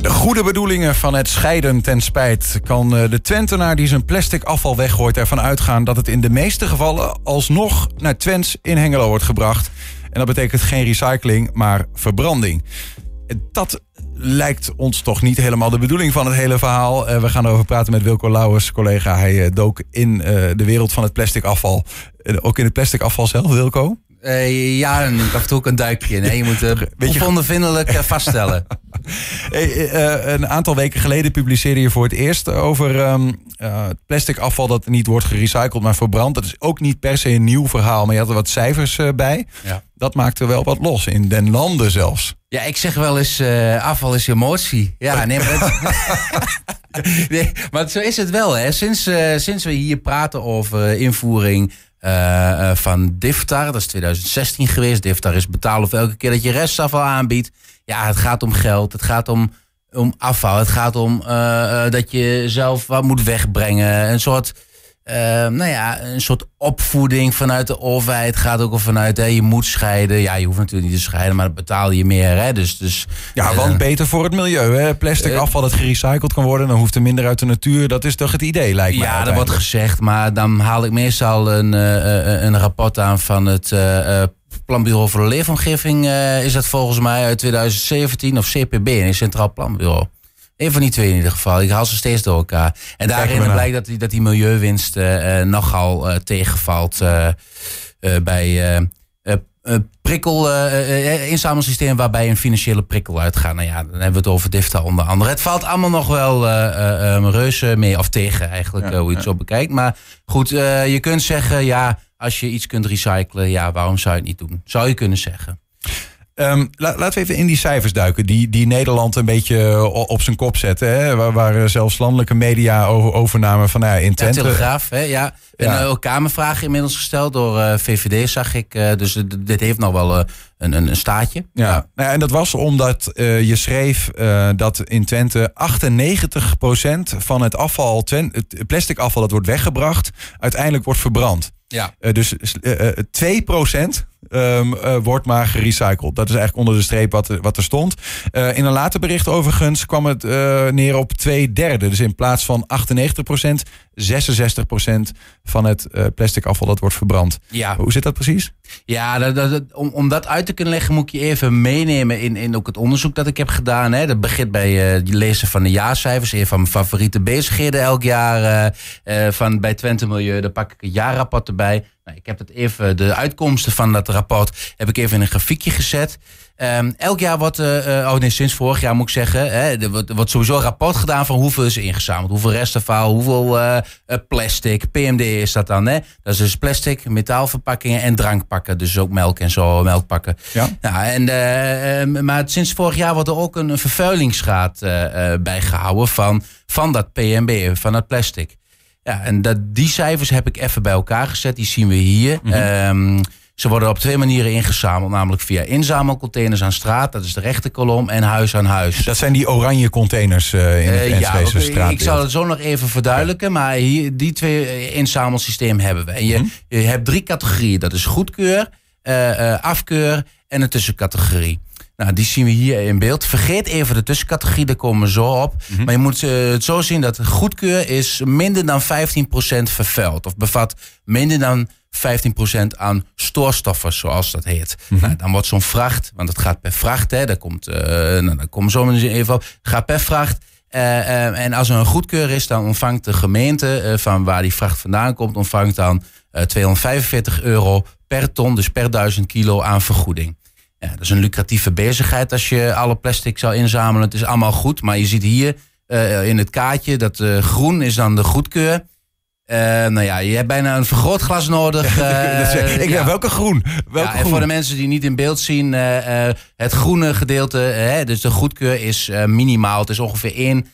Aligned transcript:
De 0.00 0.10
goede 0.10 0.42
bedoelingen 0.42 0.94
van 0.94 1.14
het 1.14 1.28
scheiden 1.28 1.80
ten 1.80 2.00
spijt 2.00 2.60
kan 2.64 2.96
eh, 2.96 3.10
de 3.10 3.20
Twentenaar 3.20 3.76
die 3.76 3.86
zijn 3.86 4.04
plastic 4.04 4.42
afval 4.42 4.76
weggooit 4.76 5.16
ervan 5.16 5.40
uitgaan 5.40 5.84
dat 5.84 5.96
het 5.96 6.08
in 6.08 6.20
de 6.20 6.30
meeste 6.30 6.66
gevallen 6.66 7.18
alsnog 7.24 7.88
naar 7.96 8.16
Twents 8.16 8.56
in 8.62 8.76
Hengelo 8.76 9.08
wordt 9.08 9.24
gebracht. 9.24 9.70
En 10.02 10.12
dat 10.12 10.26
betekent 10.26 10.60
geen 10.60 10.84
recycling, 10.84 11.50
maar 11.52 11.86
verbranding. 11.92 12.64
Dat 13.52 13.80
lijkt 14.14 14.70
ons 14.76 15.00
toch 15.00 15.22
niet 15.22 15.36
helemaal 15.36 15.70
de 15.70 15.78
bedoeling 15.78 16.12
van 16.12 16.26
het 16.26 16.34
hele 16.34 16.58
verhaal. 16.58 17.08
Eh, 17.08 17.20
we 17.20 17.28
gaan 17.28 17.46
erover 17.46 17.64
praten 17.64 17.92
met 17.92 18.02
Wilco 18.02 18.30
Lauwers, 18.30 18.72
collega. 18.72 19.16
Hij 19.16 19.44
eh, 19.44 19.50
dook 19.52 19.82
in 19.90 20.18
de 20.56 20.64
wereld 20.64 20.92
van 20.92 21.02
het 21.02 21.12
plastic 21.12 21.44
afval. 21.44 21.84
ook 22.40 22.58
in 22.58 22.64
het 22.64 22.72
plastic 22.72 23.02
afval 23.02 23.26
zelf, 23.26 23.52
Wilco? 23.52 23.96
Uh, 24.24 24.78
ja, 24.78 25.04
en 25.04 25.20
af 25.20 25.40
en 25.42 25.46
toe 25.46 25.58
ook 25.58 25.66
een 25.66 25.76
duikje. 25.76 26.20
Nee, 26.20 26.36
je 26.36 26.44
moet 26.44 26.62
uh, 26.62 27.26
onvindelijk 27.26 27.92
uh, 27.92 27.98
vaststellen. 27.98 28.66
hey, 29.52 29.92
een 30.34 30.48
aantal 30.48 30.76
weken 30.76 31.00
geleden 31.00 31.30
publiceerde 31.30 31.80
je 31.80 31.90
voor 31.90 32.02
het 32.02 32.12
eerst 32.12 32.48
over 32.48 33.08
um, 33.08 33.42
plastic 34.06 34.38
afval 34.38 34.66
dat 34.66 34.86
niet 34.86 35.06
wordt 35.06 35.26
gerecycled, 35.26 35.82
maar 35.82 35.94
verbrand. 35.94 36.34
Dat 36.34 36.44
is 36.44 36.54
ook 36.58 36.80
niet 36.80 37.00
per 37.00 37.18
se 37.18 37.30
een 37.30 37.44
nieuw 37.44 37.68
verhaal, 37.68 38.04
maar 38.04 38.14
je 38.14 38.20
had 38.20 38.28
er 38.28 38.34
wat 38.34 38.48
cijfers 38.48 38.98
bij. 39.16 39.46
Ja. 39.64 39.82
Dat 39.94 40.14
maakte 40.14 40.46
wel 40.46 40.64
wat 40.64 40.78
los, 40.80 41.06
in 41.06 41.28
den 41.28 41.50
landen 41.50 41.90
zelfs. 41.90 42.34
Ja, 42.48 42.62
ik 42.62 42.76
zeg 42.76 42.94
wel 42.94 43.18
eens, 43.18 43.42
afval 43.80 44.14
is 44.14 44.26
emotie. 44.26 44.94
Ja, 44.98 45.24
nee, 45.24 45.38
maar, 45.38 45.80
nee, 47.28 47.52
maar 47.70 47.88
zo 47.88 47.98
is 47.98 48.16
het 48.16 48.30
wel. 48.30 48.56
Hè. 48.56 48.72
Sinds, 48.72 49.10
sinds 49.36 49.64
we 49.64 49.72
hier 49.72 49.96
praten 49.96 50.42
over 50.42 50.98
invoering 50.98 51.72
uh, 52.04 52.74
van 52.74 53.14
Diftar. 53.18 53.64
Dat 53.64 53.74
is 53.74 53.86
2016 53.86 54.68
geweest. 54.68 55.02
Diftar 55.02 55.34
is 55.34 55.48
betalen 55.48 55.88
voor 55.88 55.98
elke 55.98 56.16
keer 56.16 56.30
dat 56.30 56.42
je 56.42 56.50
restafval 56.50 57.02
aanbiedt. 57.02 57.50
Ja, 57.84 58.06
het 58.06 58.16
gaat 58.16 58.42
om 58.42 58.52
geld. 58.52 58.92
Het 58.92 59.02
gaat 59.02 59.28
om, 59.28 59.52
om 59.92 60.14
afval. 60.18 60.58
Het 60.58 60.68
gaat 60.68 60.96
om 60.96 61.22
uh, 61.26 61.90
dat 61.90 62.10
je 62.10 62.44
zelf 62.46 62.86
wat 62.86 63.02
moet 63.02 63.22
wegbrengen. 63.22 64.10
Een 64.10 64.20
soort 64.20 64.52
uh, 65.10 65.14
nou 65.48 65.64
ja, 65.64 66.02
een 66.02 66.20
soort 66.20 66.44
opvoeding 66.58 67.34
vanuit 67.34 67.66
de 67.66 67.80
overheid 67.80 68.36
gaat 68.36 68.60
ook 68.60 68.72
al 68.72 68.78
vanuit, 68.78 69.16
hè, 69.16 69.24
je 69.24 69.42
moet 69.42 69.64
scheiden. 69.64 70.20
Ja, 70.20 70.34
je 70.34 70.46
hoeft 70.46 70.58
natuurlijk 70.58 70.90
niet 70.90 70.96
te 70.96 71.04
scheiden, 71.04 71.36
maar 71.36 71.46
dan 71.46 71.54
betaal 71.54 71.90
je 71.90 72.04
meer. 72.04 72.36
Hè, 72.36 72.52
dus, 72.52 72.78
dus, 72.78 73.06
ja, 73.34 73.50
uh, 73.50 73.56
want 73.56 73.78
beter 73.78 74.06
voor 74.06 74.24
het 74.24 74.34
milieu. 74.34 74.76
Hè? 74.76 74.94
Plastic 74.94 75.32
uh, 75.32 75.40
afval 75.40 75.60
dat 75.60 75.72
gerecycled 75.72 76.32
kan 76.32 76.44
worden, 76.44 76.68
dan 76.68 76.76
hoeft 76.76 76.94
er 76.94 77.02
minder 77.02 77.26
uit 77.26 77.38
de 77.38 77.46
natuur. 77.46 77.88
Dat 77.88 78.04
is 78.04 78.16
toch 78.16 78.32
het 78.32 78.42
idee, 78.42 78.74
lijkt 78.74 78.98
me. 78.98 79.04
Ja, 79.04 79.24
dat 79.24 79.34
wordt 79.34 79.50
gezegd, 79.50 80.00
maar 80.00 80.34
dan 80.34 80.60
haal 80.60 80.84
ik 80.84 80.90
meestal 80.90 81.52
een, 81.52 81.72
een 81.72 82.58
rapport 82.58 82.98
aan 82.98 83.18
van 83.18 83.46
het 83.46 83.72
Planbureau 84.66 85.08
voor 85.08 85.20
de 85.20 85.28
Leefomgeving. 85.28 86.08
is 86.42 86.52
dat 86.52 86.66
volgens 86.66 87.00
mij 87.00 87.24
uit 87.24 87.38
2017 87.38 88.38
of 88.38 88.50
CPB, 88.50 88.86
een 88.86 89.14
Centraal 89.14 89.52
Planbureau. 89.52 90.06
Een 90.64 90.72
van 90.72 90.80
die 90.80 90.90
twee 90.90 91.08
in 91.08 91.16
ieder 91.16 91.30
geval. 91.30 91.62
Ik 91.62 91.70
haal 91.70 91.86
ze 91.86 91.96
steeds 91.96 92.22
door 92.22 92.36
elkaar. 92.36 92.76
En 92.96 93.08
daarin 93.08 93.52
blijkt 93.52 93.74
dat 93.74 93.84
die, 93.84 93.98
dat 93.98 94.10
die 94.10 94.22
milieuwinst 94.22 94.96
uh, 94.96 95.40
nogal 95.40 96.10
uh, 96.10 96.16
tegenvalt 96.16 97.00
uh, 97.02 97.28
bij 98.22 98.88
prikkel, 100.02 100.52
inzamelsysteem 101.28 101.96
waarbij 101.96 102.28
een 102.28 102.36
financiële 102.36 102.82
prikkel 102.82 103.20
uitgaat. 103.20 103.54
Nou 103.54 103.66
ja, 103.68 103.82
dan 103.82 103.92
hebben 103.92 104.12
we 104.12 104.16
het 104.16 104.26
over 104.26 104.50
DIFTA 104.50 104.82
onder 104.82 105.04
andere. 105.04 105.30
Het 105.30 105.40
valt 105.40 105.64
allemaal 105.64 105.90
nog 105.90 106.06
wel 106.06 106.48
um, 107.14 107.28
reuze 107.28 107.74
mee 107.76 107.98
of 107.98 108.08
tegen 108.08 108.50
eigenlijk, 108.50 108.90
ja, 108.90 108.98
hoe 108.98 109.10
je 109.10 109.14
het 109.14 109.24
zo 109.24 109.34
bekijkt. 109.34 109.72
Maar 109.72 109.96
goed, 110.24 110.48
je 110.48 110.98
kunt 111.00 111.22
zeggen, 111.22 111.64
ja, 111.64 111.98
als 112.16 112.40
je 112.40 112.48
iets 112.48 112.66
kunt 112.66 112.86
recyclen, 112.86 113.50
ja, 113.50 113.72
waarom 113.72 113.98
zou 113.98 114.14
je 114.14 114.20
het 114.20 114.28
niet 114.28 114.38
doen? 114.38 114.60
Zou 114.64 114.88
je 114.88 114.94
kunnen 114.94 115.18
zeggen. 115.18 115.58
Um, 116.34 116.70
laten 116.76 117.12
we 117.12 117.20
even 117.20 117.36
in 117.36 117.46
die 117.46 117.56
cijfers 117.56 117.92
duiken, 117.92 118.26
die, 118.26 118.48
die 118.48 118.66
Nederland 118.66 119.16
een 119.16 119.24
beetje 119.24 119.58
eh, 119.58 119.84
op 119.92 120.22
zijn 120.22 120.36
kop 120.36 120.56
zetten. 120.56 120.88
Hè? 120.88 121.16
Waar, 121.16 121.32
waar 121.32 121.68
zelfs 121.68 121.98
landelijke 121.98 122.34
media 122.34 122.86
over, 122.86 123.12
overnamen 123.12 123.68
van 123.68 123.80
nou 123.80 123.92
ja, 123.94 124.00
in 124.00 124.14
Twente. 124.14 124.38
Ja, 124.38 124.44
Telegraaf, 124.44 124.88
hè? 124.88 125.00
ja. 125.00 125.34
En 125.56 125.66
ja. 125.66 125.84
ook 125.84 126.00
Kamervragen 126.00 126.64
inmiddels 126.64 126.96
gesteld 126.96 127.32
door 127.32 127.58
uh, 127.58 127.74
VVD, 127.76 128.30
zag 128.30 128.54
ik. 128.54 128.74
Uh, 128.74 128.92
dus 128.96 129.24
dit 129.38 129.60
heeft 129.60 129.78
nog 129.78 129.92
wel 129.92 130.18
uh, 130.18 130.24
een, 130.58 130.72
een, 130.72 130.88
een, 130.88 130.96
staatje. 130.96 131.46
Ja, 131.52 131.66
ja. 131.66 131.86
Nou 131.94 132.12
en 132.12 132.20
dat 132.20 132.30
was 132.30 132.54
omdat 132.54 133.10
je 133.14 133.56
schreef 133.56 134.10
dat 134.56 134.80
in 134.84 135.04
Twente 135.04 135.52
98% 137.14 137.16
van 137.18 137.42
het 137.42 137.56
afval, 137.56 138.04
het 138.08 138.66
plastic 138.66 138.98
afval 138.98 139.22
dat 139.22 139.30
wordt 139.30 139.46
weggebracht, 139.46 140.10
uiteindelijk 140.38 140.84
wordt 140.84 141.00
verbrand. 141.00 141.52
Ja. 141.66 141.94
dus 142.12 142.34
2% 143.24 144.04
um, 144.30 144.74
uh, 144.74 144.96
wordt 145.02 145.26
maar 145.26 145.46
gerecycled. 145.46 146.14
Dat 146.14 146.28
is 146.28 146.34
eigenlijk 146.34 146.56
onder 146.56 146.74
de 146.74 146.82
streep 146.82 147.12
wat, 147.12 147.26
wat 147.40 147.56
er 147.56 147.62
stond. 147.62 147.94
Uh, 148.32 148.56
in 148.56 148.64
een 148.64 148.72
later 148.72 149.00
bericht 149.00 149.28
overigens 149.28 149.86
kwam 149.86 150.06
het 150.06 150.24
uh, 150.24 150.68
neer 150.68 150.96
op 150.96 151.12
twee 151.12 151.52
derde. 151.52 151.88
Dus 151.88 152.00
in 152.00 152.14
plaats 152.14 152.44
van 152.44 152.66
98% 152.66 153.94
66% 153.94 154.04
van 155.44 155.64
het 155.64 155.86
plastic 156.14 156.46
afval 156.46 156.66
dat 156.66 156.78
wordt 156.78 156.94
verbrand. 156.94 157.38
Ja. 157.50 157.76
Hoe 157.76 157.92
zit 157.92 158.02
dat 158.02 158.14
precies? 158.14 158.52
Ja, 158.84 159.18
dat, 159.18 159.34
dat, 159.34 159.62
om, 159.72 159.88
om 159.88 160.08
dat 160.08 160.26
uit 160.26 160.46
te 160.46 160.52
kunnen 160.52 160.74
leggen 160.74 160.94
moet 160.94 161.12
je 161.12 161.20
even 161.20 161.60
meenemen 161.60 162.20
in, 162.20 162.36
in 162.36 162.56
ook 162.56 162.66
het 162.66 162.76
onderzoek 162.76 163.14
dat 163.14 163.26
ik 163.26 163.36
heb 163.36 163.48
gedaan. 163.48 163.92
Hè. 163.92 164.06
Dat 164.06 164.20
begint 164.20 164.50
bij 164.50 164.72
het 164.72 165.08
lezen 165.08 165.48
van 165.48 165.62
de 165.62 165.70
jaarcijfers. 165.70 166.32
Een 166.32 166.46
van 166.46 166.58
mijn 166.58 166.70
favoriete 166.70 167.20
bezigheden 167.20 167.80
elk 167.80 168.02
jaar 168.02 168.74
van 169.30 169.60
bij 169.60 169.74
Twente 169.74 170.06
Milieu. 170.06 170.40
Daar 170.40 170.50
pak 170.50 170.72
ik 170.72 170.80
het 170.80 170.94
jaarrapport 170.94 171.48
erbij. 171.48 171.84
Nou, 172.04 172.16
ik 172.16 172.26
heb 172.26 172.38
het 172.38 172.50
even, 172.50 172.96
de 172.96 173.14
uitkomsten 173.14 173.72
van 173.72 173.92
dat 173.92 174.08
rapport 174.08 174.74
heb 174.76 174.88
ik 174.88 174.96
even 174.96 175.16
in 175.16 175.20
een 175.20 175.26
grafiekje 175.26 175.70
gezet. 175.70 176.18
Um, 176.56 176.94
elk 176.96 177.20
jaar 177.20 177.38
wordt, 177.38 177.58
uh, 177.58 177.66
oh 178.12 178.14
nee, 178.14 178.30
sinds 178.30 178.54
vorig 178.54 178.80
jaar 178.80 178.94
moet 178.94 179.08
ik 179.08 179.14
zeggen, 179.14 179.40
hè, 179.40 179.76
er, 179.76 179.90
wordt, 179.90 180.08
er 180.08 180.14
wordt 180.14 180.30
sowieso 180.30 180.56
een 180.56 180.62
rapport 180.62 180.96
gedaan 180.96 181.26
van 181.26 181.36
hoeveel 181.36 181.64
is 181.64 181.76
ingezameld. 181.76 182.30
Hoeveel 182.30 182.52
restafval, 182.52 183.12
hoeveel 183.12 183.58
uh, 183.58 183.78
plastic, 184.28 184.90
PMD 184.90 185.20
is 185.20 185.52
dat 185.52 185.66
dan. 185.66 185.86
Hè? 185.86 185.98
Dat 186.22 186.32
is 186.32 186.38
dus 186.38 186.56
plastic, 186.56 187.08
metaalverpakkingen 187.08 188.02
en 188.02 188.14
drankpakken. 188.14 188.78
Dus 188.78 188.98
ook 188.98 189.10
melk 189.10 189.38
en 189.38 189.50
zo, 189.50 189.82
melkpakken. 189.82 190.36
Ja. 190.52 190.68
Nou, 190.80 191.04
en, 191.04 191.22
uh, 192.08 192.22
maar 192.22 192.42
sinds 192.46 192.72
vorig 192.72 192.96
jaar 192.96 193.14
wordt 193.14 193.28
er 193.28 193.36
ook 193.36 193.56
een, 193.56 193.68
een 193.68 193.78
vervuilingsgraad 193.78 194.78
bijgehouden 195.40 196.08
van, 196.08 196.42
van 196.66 196.92
dat 196.92 197.12
PMB, 197.12 197.76
van 197.76 197.92
dat 197.92 198.06
plastic. 198.06 198.56
Ja, 199.04 199.22
en 199.22 199.42
dat, 199.42 199.56
die 199.60 199.88
cijfers 199.88 200.30
heb 200.30 200.46
ik 200.46 200.56
even 200.56 200.82
bij 200.82 200.92
elkaar 200.92 201.26
gezet. 201.26 201.56
Die 201.56 201.66
zien 201.66 201.88
we 201.88 201.94
hier. 201.94 202.38
Mm 202.42 202.52
-hmm. 202.52 203.16
um, 203.16 203.20
ze 203.54 203.68
worden 203.68 203.88
op 203.88 203.98
twee 203.98 204.18
manieren 204.18 204.52
ingezameld, 204.52 205.10
namelijk 205.10 205.42
via 205.42 205.62
inzamelcontainers 205.62 206.62
aan 206.62 206.72
straat, 206.72 207.12
dat 207.12 207.24
is 207.24 207.32
de 207.32 207.40
rechterkolom, 207.40 208.08
en 208.08 208.22
huis 208.22 208.56
aan 208.56 208.64
huis. 208.64 209.04
Dat 209.04 209.16
zijn 209.16 209.32
die 209.32 209.50
oranje 209.50 209.90
containers 209.90 210.52
uh, 210.52 210.86
in 210.86 210.92
het 210.92 211.10
uh, 211.10 211.20
ja, 211.20 211.44
straat. 211.44 211.90
Ik 211.90 212.00
zal 212.00 212.20
het 212.20 212.30
zo 212.30 212.44
nog 212.44 212.58
even 212.58 212.88
verduidelijken, 212.88 213.52
maar 213.52 213.72
hier, 213.72 214.16
die 214.16 214.32
twee 214.32 214.92
inzamelsysteem 214.92 215.80
hebben 215.80 216.04
we. 216.04 216.12
En 216.12 216.26
je, 216.26 216.38
mm 216.38 216.40
-hmm. 216.40 216.78
je 216.80 216.86
hebt 216.86 217.04
drie 217.04 217.22
categorieën, 217.22 217.78
dat 217.78 217.92
is 217.92 218.04
goedkeur, 218.04 218.68
uh, 219.02 219.58
afkeur 219.60 220.26
en 220.48 220.62
een 220.62 220.68
tussencategorie. 220.68 221.60
Nou, 221.96 222.12
die 222.12 222.24
zien 222.24 222.44
we 222.44 222.50
hier 222.50 222.80
in 222.80 222.98
beeld. 222.98 223.24
Vergeet 223.24 223.66
even 223.66 223.94
de 223.94 224.02
tussencategorie, 224.02 224.64
daar 224.64 224.76
komen 224.76 225.02
we 225.02 225.12
zo 225.12 225.24
op. 225.24 225.52
Mm 225.52 225.76
-hmm. 225.76 225.84
Maar 225.84 225.94
je 225.94 226.00
moet 226.00 226.22
uh, 226.22 226.50
het 226.50 226.64
zo 226.64 226.80
zien 226.80 227.00
dat 227.00 227.26
goedkeur 227.26 227.88
is 227.90 228.20
minder 228.24 228.66
dan 228.66 228.82
15% 228.82 228.84
vervuild. 229.62 230.26
Of 230.26 230.36
bevat 230.36 230.74
minder 231.04 231.38
dan 231.38 231.68
15% 231.94 232.66
aan 232.76 233.06
stoorstoffen, 233.14 233.92
zoals 233.92 234.30
dat 234.30 234.44
heet. 234.44 234.76
Mm 234.78 234.98
-hmm. 234.98 235.06
nou, 235.06 235.18
dan 235.18 235.30
wordt 235.30 235.46
zo'n 235.46 235.62
vracht, 235.62 236.12
want 236.14 236.28
het 236.28 236.38
gaat 236.38 236.60
per 236.60 236.72
vracht, 236.72 237.10
hè, 237.10 237.24
daar 237.26 237.36
komt, 237.36 237.68
uh, 237.68 237.76
nou, 237.76 238.36
daar 238.36 238.48
komen 238.48 238.70
zo 238.70 238.90
even 238.90 239.34
op, 239.34 239.44
gaat 239.62 239.86
per 239.86 240.00
vracht. 240.00 240.44
Uh, 240.70 241.44
en 241.44 241.52
als 241.52 241.68
er 241.68 241.76
een 241.76 241.84
goedkeur 241.84 242.30
is, 242.30 242.46
dan 242.46 242.64
ontvangt 242.64 243.04
de 243.04 243.12
gemeente 243.12 243.94
van 243.98 244.24
waar 244.24 244.42
die 244.42 244.54
vracht 244.54 244.78
vandaan 244.78 245.14
komt, 245.14 245.36
ontvangt 245.36 245.76
dan 245.76 246.02
245 246.46 247.42
euro 247.42 247.86
per 248.06 248.32
ton, 248.32 248.54
dus 248.54 248.68
per 248.68 248.90
duizend 248.90 249.26
kilo 249.26 249.62
aan 249.62 249.82
vergoeding. 249.82 250.36
Ja, 250.84 250.90
dat 250.90 251.00
is 251.00 251.10
een 251.10 251.18
lucratieve 251.18 251.72
bezigheid 251.72 252.32
als 252.32 252.48
je 252.48 252.74
alle 252.74 252.96
plastic 252.96 253.38
zou 253.38 253.54
inzamelen. 253.54 254.02
Het 254.02 254.14
is 254.14 254.24
allemaal 254.24 254.52
goed, 254.52 254.82
maar 254.82 254.98
je 254.98 255.06
ziet 255.06 255.22
hier 255.22 255.54
uh, 255.88 256.28
in 256.28 256.38
het 256.38 256.50
kaartje 256.50 256.96
dat 256.96 257.18
uh, 257.18 257.38
groen 257.38 257.82
is 257.82 257.94
dan 257.94 258.16
de 258.16 258.24
goedkeur. 258.24 258.84
Uh, 259.46 259.56
nou 259.86 260.00
ja, 260.00 260.18
je 260.18 260.36
hebt 260.36 260.48
bijna 260.48 260.76
een 260.76 260.84
vergrootglas 260.84 261.48
nodig. 261.48 261.86
Ik 262.80 262.88
ja. 262.88 263.04
welke 263.04 263.28
groen? 263.28 263.64
Welke 263.90 264.08
ja, 264.08 264.14
en 264.14 264.28
voor 264.28 264.40
de 264.40 264.46
mensen 264.46 264.76
die 264.76 264.86
niet 264.86 265.04
in 265.04 265.16
beeld 265.16 265.38
zien, 265.38 265.72
het 266.56 266.72
groene 266.72 267.14
gedeelte, 267.14 268.02
dus 268.06 268.20
de 268.20 268.30
goedkeur 268.30 268.82
is 268.82 269.10
minimaal. 269.26 269.80
Het 269.80 269.90
is 269.90 269.98
ongeveer 269.98 270.34
1 270.34 270.66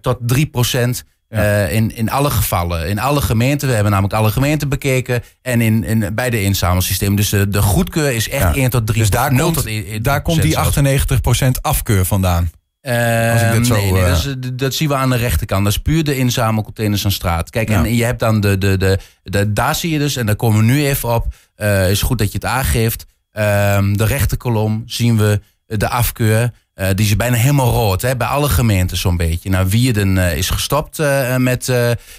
tot 0.00 0.18
3 0.20 0.46
procent. 0.46 1.04
Ja. 1.34 1.66
Uh, 1.66 1.72
in, 1.72 1.96
in 1.96 2.10
alle 2.10 2.30
gevallen, 2.30 2.88
in 2.88 2.98
alle 2.98 3.20
gemeenten. 3.20 3.68
We 3.68 3.74
hebben 3.74 3.92
namelijk 3.92 4.18
alle 4.18 4.30
gemeenten 4.30 4.68
bekeken. 4.68 5.22
En 5.42 5.60
in, 5.60 5.84
in, 5.84 6.14
bij 6.14 6.30
de 6.30 6.42
inzamelsysteem. 6.42 7.16
Dus 7.16 7.28
de, 7.28 7.48
de 7.48 7.62
goedkeur 7.62 8.12
is 8.12 8.28
echt 8.28 8.54
ja. 8.54 8.60
1 8.60 8.70
tot 8.70 8.86
3. 8.86 8.98
Dus 8.98 9.10
daar, 9.10 9.36
komt, 9.36 9.54
tot 9.54 9.66
1, 9.66 10.02
daar 10.02 10.22
komt 10.22 10.42
die 10.42 10.56
98% 10.56 11.60
afkeur 11.60 12.04
vandaan. 12.04 12.50
Uh, 12.82 13.32
Als 13.32 13.42
ik 13.42 13.52
dit 13.52 13.66
zo, 13.66 13.74
nee, 13.74 13.92
nee, 13.92 14.04
dat, 14.04 14.16
is, 14.16 14.34
dat, 14.52 14.74
zien 14.74 14.88
we 14.88 14.94
aan 14.94 15.10
de 15.10 15.16
rechterkant. 15.16 15.64
Dat 15.64 15.72
is 15.72 15.78
puur 15.78 16.04
de 16.04 16.16
inzamelcontainers 16.16 17.04
aan 17.04 17.10
straat. 17.10 17.50
Kijk, 17.50 17.68
ja. 17.68 17.84
en 17.84 17.94
je 17.94 18.04
hebt 18.04 18.20
dan 18.20 18.40
de, 18.40 18.58
de, 18.58 18.76
de, 18.76 18.98
de, 19.22 19.52
daar 19.52 19.74
zie 19.74 19.90
je 19.90 19.98
dus, 19.98 20.16
en 20.16 20.26
daar 20.26 20.36
komen 20.36 20.58
we 20.58 20.64
nu 20.64 20.86
even 20.86 21.14
op. 21.14 21.34
Is 21.88 22.02
goed 22.02 22.18
dat 22.18 22.32
je 22.32 22.34
het 22.34 22.44
aangeeft. 22.44 23.06
Uh, 23.32 23.42
de 23.92 24.04
rechterkolom 24.04 24.82
zien 24.86 25.16
we 25.16 25.40
de 25.66 25.88
afkeur. 25.88 26.50
Uh, 26.76 26.86
die 26.94 27.06
is 27.06 27.16
bijna 27.16 27.36
helemaal 27.36 27.70
rood, 27.70 28.02
hè, 28.02 28.16
bij 28.16 28.26
alle 28.26 28.48
gemeenten 28.48 28.96
zo'n 28.96 29.16
beetje. 29.16 29.50
Nou, 29.50 29.68
Wierden 29.68 30.16
uh, 30.16 30.36
is 30.36 30.50
gestopt 30.50 30.98
uh, 30.98 31.36
met, 31.36 31.72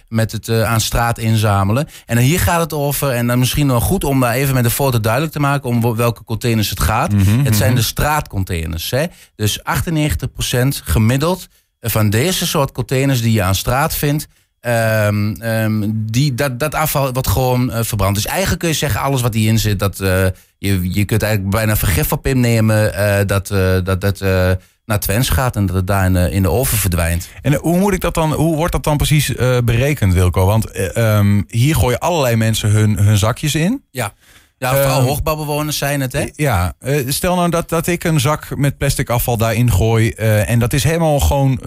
met 0.08 0.32
het 0.32 0.50
aan 0.50 0.82
straat 0.82 1.18
inzamelen. 1.18 1.88
En 2.06 2.18
hier 2.18 2.40
gaat 2.40 2.60
het 2.60 2.74
over, 2.74 3.10
en 3.10 3.28
dan 3.28 3.40
misschien 3.40 3.66
nog 3.66 3.84
goed 3.84 4.04
om 4.04 4.20
daar 4.20 4.34
even 4.34 4.54
met 4.54 4.64
de 4.64 4.70
foto 4.70 5.00
duidelijk 5.00 5.34
te 5.34 5.40
maken 5.40 5.70
om 5.70 5.96
welke 5.96 6.24
containers 6.24 6.70
het 6.70 6.80
gaat. 6.80 7.12
Mm 7.12 7.20
-hmm, 7.20 7.46
het 7.46 7.56
zijn 7.56 7.72
mhm. 7.72 7.80
de 7.80 7.86
straatcontainers. 7.86 8.90
Hè. 8.90 9.06
Dus 9.36 9.60
98% 9.60 9.64
gemiddeld 10.84 11.48
van 11.82 12.10
deze 12.10 12.48
soort 12.48 12.72
containers 12.72 13.22
die 13.22 13.32
je 13.32 13.44
aan 13.44 13.56
straat 13.56 13.96
vindt, 13.96 14.28
Um, 14.68 15.42
um, 15.42 16.06
die, 16.12 16.36
dat, 16.36 16.60
dat 16.60 16.76
afval 16.76 17.12
wat 17.12 17.28
gewoon 17.28 17.70
uh, 17.70 17.80
verbrand. 17.82 18.16
Dus 18.16 18.26
eigenlijk 18.26 18.60
kun 18.60 18.70
je 18.70 18.76
zeggen, 18.76 19.02
alles 19.02 19.22
wat 19.22 19.34
hierin 19.34 19.60
zit, 19.60 19.80
dat, 19.80 20.00
uh, 20.00 20.26
je, 20.66 20.94
je 20.94 21.06
kunt 21.06 21.24
eigenlijk 21.24 21.56
bijna 21.56 21.76
vergif 21.76 22.12
op 22.12 22.28
innemen 22.28 22.94
uh, 22.94 23.18
dat 23.26 23.48
dat, 23.86 24.02
dat 24.02 24.20
naar 24.86 25.00
Twens 25.00 25.30
gaat 25.30 25.56
en 25.56 25.66
dat 25.66 25.76
het 25.76 25.88
daar 25.88 26.06
in 26.06 26.14
de, 26.14 26.32
in 26.32 26.42
de 26.42 26.50
oven 26.50 26.78
verdwijnt. 26.78 27.30
En 27.42 27.54
hoe, 27.54 27.78
moet 27.78 27.94
ik 27.94 28.02
dat 28.02 28.14
dan, 28.14 28.34
hoe 28.34 28.56
wordt 28.56 28.72
dat 28.72 28.84
dan 28.84 28.98
precies 28.98 29.34
berekend, 29.64 30.14
Wilco? 30.14 30.46
Want 30.46 30.98
um, 30.98 31.46
hier 31.48 31.76
gooien 31.76 32.00
allerlei 32.00 32.36
mensen 32.36 32.70
hun, 32.70 32.98
hun 32.98 33.18
zakjes 33.18 33.56
in. 33.56 33.84
Ja. 33.92 34.14
Ja, 34.58 34.76
vooral 34.76 35.00
um, 35.00 35.06
hoogbouwbewoners 35.06 35.78
zijn 35.78 36.02
het, 36.02 36.14
hè? 36.14 36.30
Ja, 36.36 36.74
uh, 36.82 37.10
stel 37.12 37.36
nou 37.36 37.50
dat, 37.50 37.70
dat 37.70 37.88
ik 37.88 38.04
een 38.04 38.20
zak 38.20 38.58
met 38.58 38.78
plastic 38.78 39.10
afval 39.10 39.38
daarin 39.38 39.72
gooi. 39.72 40.14
Uh, 40.18 40.50
en 40.50 40.60
dat 40.60 40.74
is 40.74 40.84
helemaal 40.84 41.20
gewoon 41.20 41.60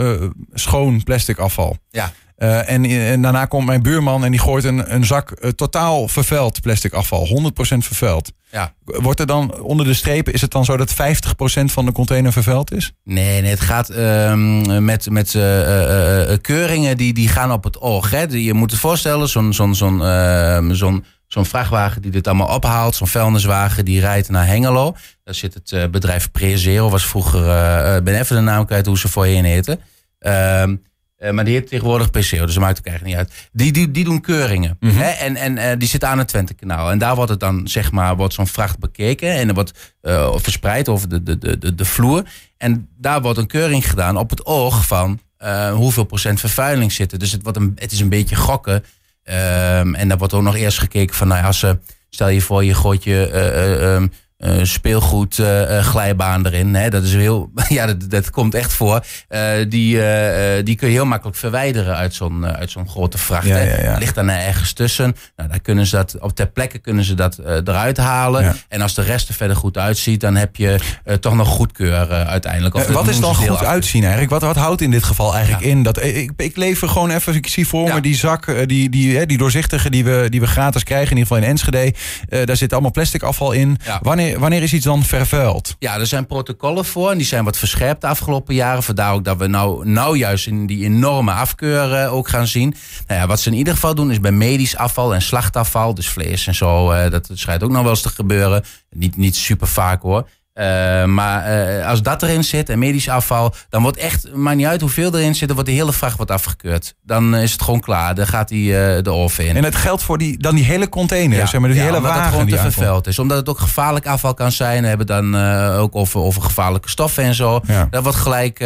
schoon 0.53 1.03
plastic 1.03 1.39
afval. 1.39 1.77
Ja. 1.91 2.13
Uh, 2.39 2.71
en, 2.71 2.85
en, 2.85 3.23
daarna 3.23 3.45
komt 3.45 3.67
mijn 3.67 3.83
buurman 3.83 4.25
en 4.25 4.31
die 4.31 4.41
gooit 4.41 4.65
een, 4.65 4.95
een 4.95 5.05
zak 5.07 5.33
uh, 5.41 5.51
totaal 5.51 6.09
vervuild 6.09 6.61
plastic 6.61 6.93
afval. 6.93 7.53
100% 7.53 7.53
vervuild. 7.79 8.33
Ja. 8.51 8.75
Wordt 8.85 9.21
er 9.21 9.27
dan 9.27 9.61
onder 9.61 9.87
de 9.87 9.95
strepen, 9.95 10.33
is 10.33 10.41
het 10.41 10.51
dan 10.51 10.65
zo 10.65 10.77
dat 10.77 10.93
50% 10.93 10.97
van 11.65 11.85
de 11.85 11.93
container 11.93 12.33
vervuild 12.33 12.73
is? 12.73 12.93
Nee, 13.05 13.41
nee 13.41 13.51
het 13.51 13.61
gaat 13.61 13.97
um, 13.97 14.85
met, 14.85 15.11
met 15.11 15.31
keuringen 16.41 16.97
die, 16.97 17.13
die 17.15 17.29
gaan 17.29 17.53
op 17.53 17.65
het 17.65 17.81
oog. 17.81 18.11
Hè. 18.11 18.23
Je 18.23 18.55
moet 18.55 18.71
je 18.71 18.77
voorstellen, 18.77 19.29
zo'n 19.29 19.53
zo'n 19.53 19.75
zo'n 19.75 20.03
ehm, 20.03 20.73
zo'n 20.73 21.05
zo'n 21.27 21.47
vrachtwagen 21.47 22.03
die 22.03 22.11
dit 22.11 22.27
allemaal 22.27 22.55
ophaalt, 22.55 22.95
zo'n 22.95 23.07
vuilniswagen 23.07 23.85
die 23.85 24.01
rijdt 24.01 24.29
naar 24.29 24.47
Hengelo. 24.47 24.97
Daar 25.25 25.35
zit 25.35 25.55
het 25.55 25.91
bedrijf 25.91 26.31
Prezero, 26.31 26.91
was 26.91 27.07
vroeger, 27.07 27.43
ben 28.03 28.19
even 28.19 28.37
de 28.37 28.43
naam 28.43 28.67
kwijt 28.67 28.87
hoe 28.87 28.99
ze 28.99 29.09
voorheen 29.09 29.45
heten. 29.45 29.81
Ehm, 31.19 31.29
uh, 31.29 31.35
maar 31.35 31.45
die 31.45 31.55
heeft 31.55 31.69
tegenwoordig 31.69 32.11
PCO, 32.11 32.45
dus 32.45 32.55
dat 32.55 32.63
maakt 32.63 32.79
ook 32.79 32.87
eigenlijk 32.87 33.05
niet 33.05 33.27
uit. 33.27 33.49
Die, 33.53 33.73
die, 33.73 33.91
die 33.91 34.05
doen 34.05 34.21
keuringen. 34.21 34.77
Mm 34.81 34.91
-hmm. 34.91 34.99
hè? 34.99 35.09
En, 35.09 35.37
en 35.37 35.57
uh, 35.57 35.73
die 35.79 35.89
zitten 35.89 36.09
aan 36.09 36.19
het 36.19 36.29
Twente-kanaal. 36.29 36.91
En 36.91 36.99
daar 36.99 37.15
wordt 37.15 37.31
het 37.31 37.41
dan, 37.41 37.69
zeg 37.69 37.93
maar, 37.93 38.17
wordt 38.17 38.35
zo'n 38.35 38.47
vracht 38.47 38.79
bekeken. 38.79 39.33
En 39.33 39.49
er 39.49 39.55
wordt 39.55 39.97
uh, 40.03 40.37
verspreid 40.37 40.89
over 40.89 41.09
de, 41.09 41.23
de, 41.23 41.59
de, 41.59 41.75
de 41.75 41.85
vloer. 41.85 42.23
En 42.57 42.89
daar 42.97 43.23
wordt 43.23 43.39
een 43.39 43.47
keuring 43.47 43.89
gedaan 43.89 44.17
op 44.17 44.31
het 44.31 44.47
oog 44.47 44.87
van 44.87 45.21
hoeveel 45.73 46.05
procent 46.05 46.41
vervuiling 46.41 46.93
zit 46.93 47.13
er. 47.13 47.19
Dus 47.19 47.33
het, 47.33 47.43
wordt 47.43 47.59
een, 47.59 47.73
het 47.75 47.93
is 47.93 48.01
een 48.01 48.09
beetje 48.09 48.37
gokken. 48.37 48.75
Um, 48.75 49.95
en 49.95 50.09
daar 50.09 50.19
wordt 50.19 50.33
ook 50.33 50.43
nog 50.43 50.57
eerst 50.57 50.79
gekeken 50.79 51.15
van, 51.15 51.29
nou 51.29 51.41
ja, 51.41 51.47
als 51.47 51.59
ze, 51.59 51.79
stel 52.11 52.29
je 52.29 52.41
voor, 52.41 52.65
je 52.65 52.75
gooit 52.75 53.05
je... 53.05 54.11
Uh, 54.45 54.63
speelgoed 54.63 55.39
uh, 55.39 55.79
glijbaan 55.79 56.47
erin. 56.47 56.75
Hè? 56.75 56.91
Dat 56.91 57.03
is 57.03 57.15
heel, 57.15 57.51
ja, 57.69 57.87
dat, 57.87 58.11
dat 58.11 58.31
komt 58.31 58.55
echt 58.55 58.73
voor. 58.73 59.05
Uh, 59.29 59.41
die, 59.69 60.01
die 60.63 60.77
kun 60.77 60.89
je 60.89 60.95
heel 60.95 61.07
makkelijk 61.07 61.37
verwijderen 61.37 61.97
uit 61.97 62.15
zo'n 62.15 62.47
uit 62.47 62.71
zo'n 62.71 62.89
grote 62.89 63.19
vracht. 63.19 63.47
Ja, 63.47 63.59
ja, 63.59 63.81
ja. 63.81 63.99
Ligt 63.99 64.15
daar 64.15 64.29
ergens 64.29 64.73
tussen. 64.73 65.17
Nou, 65.37 65.49
daar 65.49 65.61
kunnen 65.61 65.87
ze 65.87 65.97
dat 65.97 66.17
op 66.21 66.35
ter 66.35 66.47
plekke 66.47 66.79
kunnen 66.79 67.05
ze 67.05 67.15
dat 67.15 67.39
eruit 67.39 67.97
halen. 67.97 68.57
En 68.69 68.81
als 68.81 68.95
de 68.95 69.03
rest 69.03 69.29
er 69.29 69.35
verder 69.35 69.57
goed 69.57 69.79
uitziet, 69.79 70.21
dan 70.21 70.37
heb 70.37 70.57
je 70.57 70.79
toch 71.21 71.35
nog 71.35 71.49
goedkeur 71.49 72.09
uiteindelijk. 72.11 72.75
Of 72.75 72.87
wat 72.87 73.09
is 73.09 73.21
dan 73.21 73.35
goed 73.35 73.65
uitzien 73.65 74.03
eigenlijk? 74.03 74.31
Wat, 74.33 74.43
wat 74.43 74.57
houdt 74.57 74.81
in 74.81 74.91
dit 74.91 75.05
geval 75.05 75.35
eigenlijk 75.35 75.65
in? 75.65 75.83
Dat, 75.83 76.03
ik, 76.03 76.33
ik 76.37 76.57
lever 76.57 76.89
gewoon 76.89 77.11
even, 77.11 77.35
ik 77.35 77.47
zie 77.47 77.67
voor 77.69 77.95
me 77.95 78.01
die 78.01 78.17
zak, 78.17 78.69
die, 78.69 78.91
die, 78.91 79.27
die 79.27 79.39
doorzichtige 79.39 79.91
die 79.91 80.05
we, 80.05 80.27
die 80.29 80.41
we 80.41 80.47
gratis 80.47 80.85
krijgen, 80.85 81.11
in 81.11 81.17
ieder 81.17 81.29
geval 81.29 81.43
in 81.43 81.51
Enschede. 81.51 81.95
daar 82.45 82.57
zit 82.57 82.73
allemaal 82.73 82.91
plastic 82.91 83.23
afval 83.23 83.53
in. 83.53 83.79
Wanneer 84.03 84.28
wanneer, 84.37 84.63
is 84.63 84.73
iets 84.73 84.85
dan 84.85 85.03
vervuild? 85.03 85.77
Ja, 85.79 85.99
er 85.99 86.07
zijn 86.07 86.27
protocollen 86.27 86.85
voor 86.85 87.11
en 87.11 87.17
die 87.17 87.27
zijn 87.27 87.45
wat 87.45 87.57
verscherpt 87.57 88.01
de 88.01 88.07
afgelopen 88.07 88.55
jaren. 88.55 88.83
Vandaar 88.83 89.13
ook 89.13 89.25
dat 89.25 89.37
we 89.37 89.47
nou, 89.47 89.89
nou 89.89 90.17
juist 90.17 90.47
in 90.47 90.67
die 90.67 90.85
enorme 90.85 91.33
afkeur 91.33 92.05
uh, 92.05 92.15
ook 92.15 92.29
gaan 92.29 92.47
zien. 92.47 92.75
Nou 93.07 93.21
ja, 93.21 93.27
wat 93.27 93.41
ze 93.41 93.51
in 93.51 93.57
ieder 93.57 93.75
geval 93.75 93.95
doen 93.95 94.11
is 94.11 94.21
bij 94.21 94.33
medisch 94.33 94.77
afval 94.77 95.15
en 95.15 95.23
slachtafval, 95.23 95.95
dus 95.95 96.09
vlees 96.09 96.47
en 96.47 96.55
zo, 96.55 96.93
uh, 96.93 97.11
dat 97.11 97.31
schijnt 97.33 97.63
ook 97.63 97.71
nog 97.71 97.83
wel 97.83 97.91
eens 97.91 98.03
te 98.03 98.09
gebeuren. 98.09 98.65
Niet, 98.91 99.17
niet 99.17 99.37
super 99.37 99.67
vaak 99.67 100.03
hoor. 100.03 100.29
Uh, 100.59 101.05
maar 101.05 101.69
uh, 101.79 101.87
als 101.87 102.03
dat 102.03 102.23
erin 102.23 102.45
zit 102.45 102.69
en 102.69 102.79
medisch 102.79 103.09
afval, 103.09 103.55
dan 103.69 103.83
wordt 103.83 103.97
echt, 103.97 104.35
maakt 104.35 104.57
niet 104.57 104.67
uit 104.67 104.81
hoeveel 104.81 105.15
erin 105.15 105.35
zit, 105.35 105.47
dan 105.47 105.57
wordt 105.57 105.71
de 105.71 105.77
hele 105.77 105.93
vracht 105.93 106.17
wordt 106.17 106.31
afgekeurd. 106.31 106.95
Dan 107.03 107.37
is 107.37 107.53
het 107.53 107.63
gewoon 107.63 107.81
klaar, 107.81 108.15
dan 108.15 108.27
gaat 108.27 108.49
die 108.49 108.71
uh, 108.71 109.03
de 109.03 109.11
oven 109.11 109.47
in. 109.47 109.57
En 109.57 109.65
het 109.65 109.77
geldt 109.77 110.03
voor 110.03 110.19
die, 110.19 110.39
dan 110.39 110.55
die 110.55 110.65
hele 110.65 110.89
container, 110.89 111.39
ja. 111.39 111.47
zeg 111.47 111.61
maar, 111.61 111.71
die 111.71 111.81
hele 111.81 112.01
wagen 112.01 112.21
het 112.21 112.31
gewoon 112.31 112.47
die 112.47 112.55
te 112.55 112.61
vervuild 112.61 113.07
is. 113.07 113.19
Omdat 113.19 113.37
het 113.37 113.49
ook 113.49 113.59
gevaarlijk 113.59 114.07
afval 114.07 114.35
kan 114.35 114.53
zijn. 114.53 114.83
We 114.83 114.89
hebben 114.89 115.07
dan 115.07 115.37
ook 115.77 115.97
over, 115.97 116.21
over 116.21 116.43
gevaarlijke 116.43 116.89
stoffen 116.89 117.25
en 117.25 117.35
zo. 117.35 117.61
Ja. 117.67 117.87
Dat 117.91 118.03
wordt 118.03 118.19
gelijk, 118.19 118.59